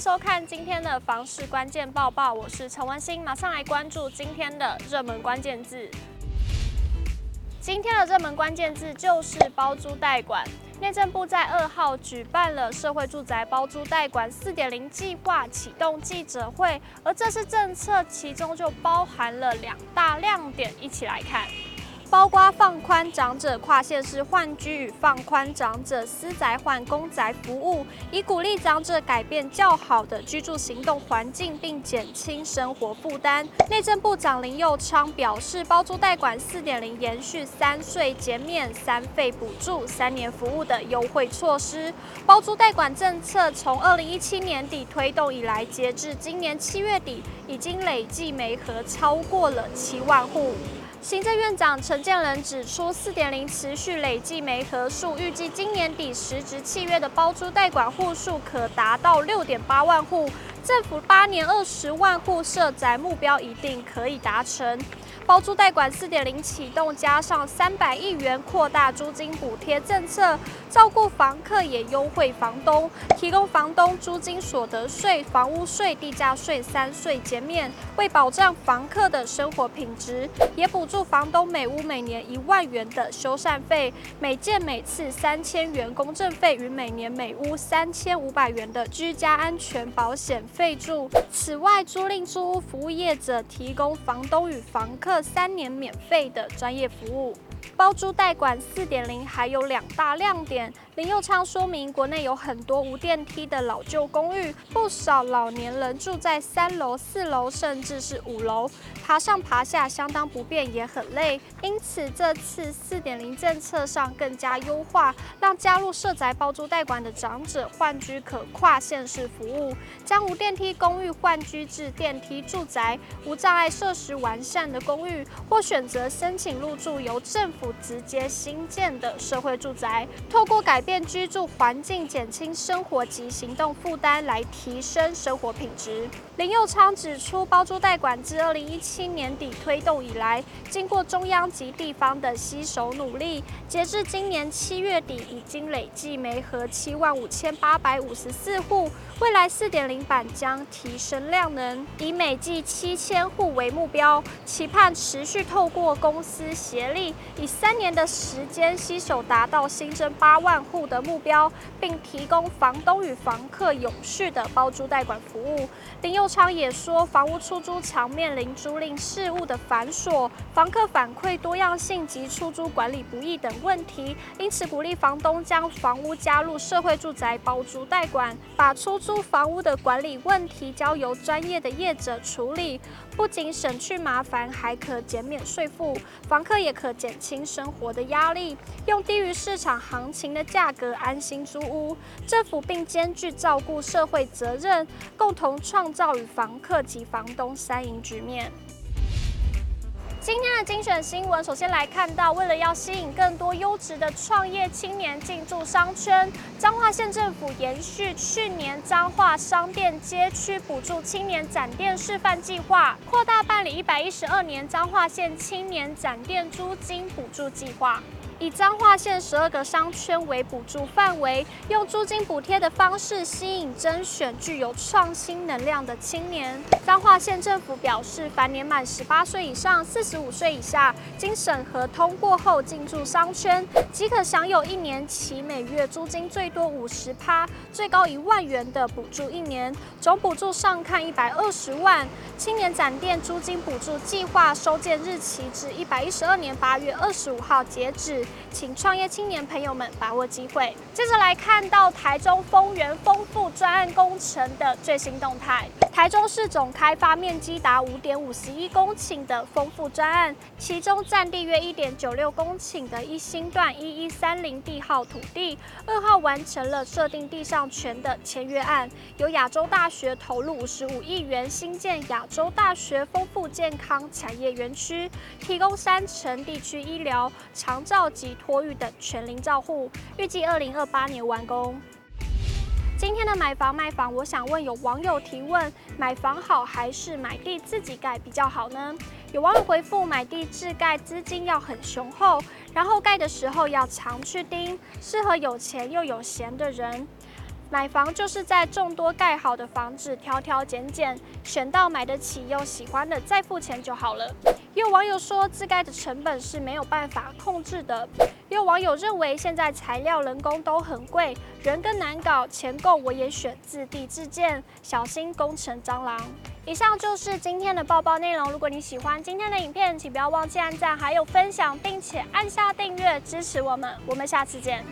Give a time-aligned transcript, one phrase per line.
[0.00, 5.90] 收看今天的房市关键报报，我是陈文心，马上来关注今天的热门关键字。
[7.60, 10.42] 今天的热门关键字就是包租代管。
[10.80, 21.46] 内政部在二号举办了社会住宅包租代管四点零计划启动记者会，而这次政策其中就包含了两大亮点，一起来看。
[22.10, 33.48] 包括放宽长者跨县市换居与放宽长者私宅换公宅服务，以鼓励长者改变较好的居住行动环境，并减轻生活负担。
[33.68, 41.94] 内政部长林佑昌表示，包租代管四点零延续三税减免、三费补助、三年服务的优惠措施。
[42.26, 50.54] 包租代管政策从二零一七年底推动以来，截至今年七月底，已经累计媒合超过了七万户。
[51.02, 60.30] 行政院长陈建仁指出，四点零持续累计没合数，预计今年底实质契约的包租代管户数可达到六点八万户，
[60.62, 64.78] 政府八年二十万户设宅目标一定可以达成。
[65.30, 70.36] 包租代管四点零启动，加上三百亿元扩大租金补贴政策，
[70.68, 91.08] 照顾房客也优惠房东，提供房东租金所得税、房屋税、地价税三税减免，为保障房客的生活品质，也补助房东每屋每年一万元的修缮费，每件每次三千元公证费与每年每屋三千五百元的居家安全保险费助。
[91.30, 95.19] 此外，租赁租屋服务业者提供房东与房客。
[95.22, 97.34] 三年免费的专业服务，
[97.76, 100.72] 包租代管四点零还有两大亮点。
[100.96, 108.68] 林佑昌说明，国内有很多无电梯的老旧公寓，不少老年人住在三楼、四楼，甚至是五楼，
[109.02, 111.40] 爬上爬下相当不便，也很累。
[111.62, 125.09] 因此，这次四点零政策上更加优化，让加入社宅包租代管的长者换居可跨县市服务，将无电梯公寓换居至电梯住宅，无障碍设施完善的公寓，
[125.48, 136.08] 或选择申请入住由政府直接新建的社会住宅，透过改变居住环境，减轻生活及行动负担，来提升生活品质。
[136.40, 148.90] 林佑昌指出，包租代管自二零一七年底推动以来，经过中央及地方的携手努力，截至今年七月底，已经累计媒合七万五千八百五十四户。
[149.20, 165.68] 未来四点零版将提升量能，以每季七千户为目标，期盼持续透过公司协力，以三年的时间携手达到新增八万户的目标，并提供房东与房客永续的包租代管服务。
[166.00, 182.80] 林佑昌也说，房屋出租常面临租赁事务的繁琐、房客反馈多样性及出租管理不易等问题，因此鼓励房东将房屋加入社会住宅包租代管，把出租房屋的管理问题交由专业的业者处理，
[183.16, 185.98] 不仅省去麻烦，还可减免税负，
[186.28, 191.96] 房客也可减轻生活的压力，用低于市场行情的价格安心租屋。
[192.24, 194.86] 政府并兼具照顾社会责任，
[195.16, 198.52] 共同创造与房客及房东三赢局面。
[200.22, 218.02] 今天的精选新闻，首先来看到，为了要吸引更多优质的创业青年进驻商圈，彰化县政府延续去年彰化商店街区补助青年展店示范计划，扩大办理一百一十二年彰化县青年展店租金补助计划。
[218.40, 226.58] 以彰化县十二个商圈为补助范围，用租金补贴的方式吸引甄选具有创新能量的青年。
[226.86, 233.62] 彰化县政府表示，凡年满十八岁以上、四十五岁以下，经审核通过后进驻商圈，
[233.92, 239.70] 即可享有一年期每月租金最多五十趴，最高一万元的补助一年，
[240.00, 242.08] 总补助上看一百二十万。
[242.38, 248.24] 青年展店租金补助计划收件日期至一百一十二年八月二十五号截止。
[248.52, 250.74] 请创业青年朋友们把握机会。
[250.92, 255.68] 接着来看到台中丰原丰富专案工程的最新动态。
[256.00, 268.88] 台中市总开发面积达五点五十一公顷的丰富专案，其中占地约一点九六公顷的一星段一一三零地号土地，二号完成了设定地上权的签约案，
[269.18, 281.78] 由亚洲大学投入五十五亿元新建亚洲大学丰富健康产业园区，提供三层地区医疗、长照及托育等全龄照护，预计二零二八年完工。
[282.96, 288.94] 今天的买房卖房，我想问有网友提问：买房好还是买地自己盖比较好呢？
[289.34, 292.42] 有网友回复：买地自盖资金要很雄厚，
[292.72, 297.06] 然后盖的时候要常去盯，适合有钱又有闲的人。
[297.70, 304.28] 买房就是在众多盖好的房子挑挑拣拣，选到买得起又喜欢的再付钱就好了。
[304.74, 308.08] 有网友说，自盖的成本是没有办法控制的。
[308.48, 316.20] 有网友认为，现在材料、人工都很贵，人更难搞，钱够我也选自地自建，小心工程蟑螂。
[316.66, 318.50] 以上就是今天的报报内容。
[318.50, 323.96] 如果你喜欢今天的影片，请不要忘记按赞，还有分享，并且按下订阅支持我们。
[324.06, 324.84] 我们下次见。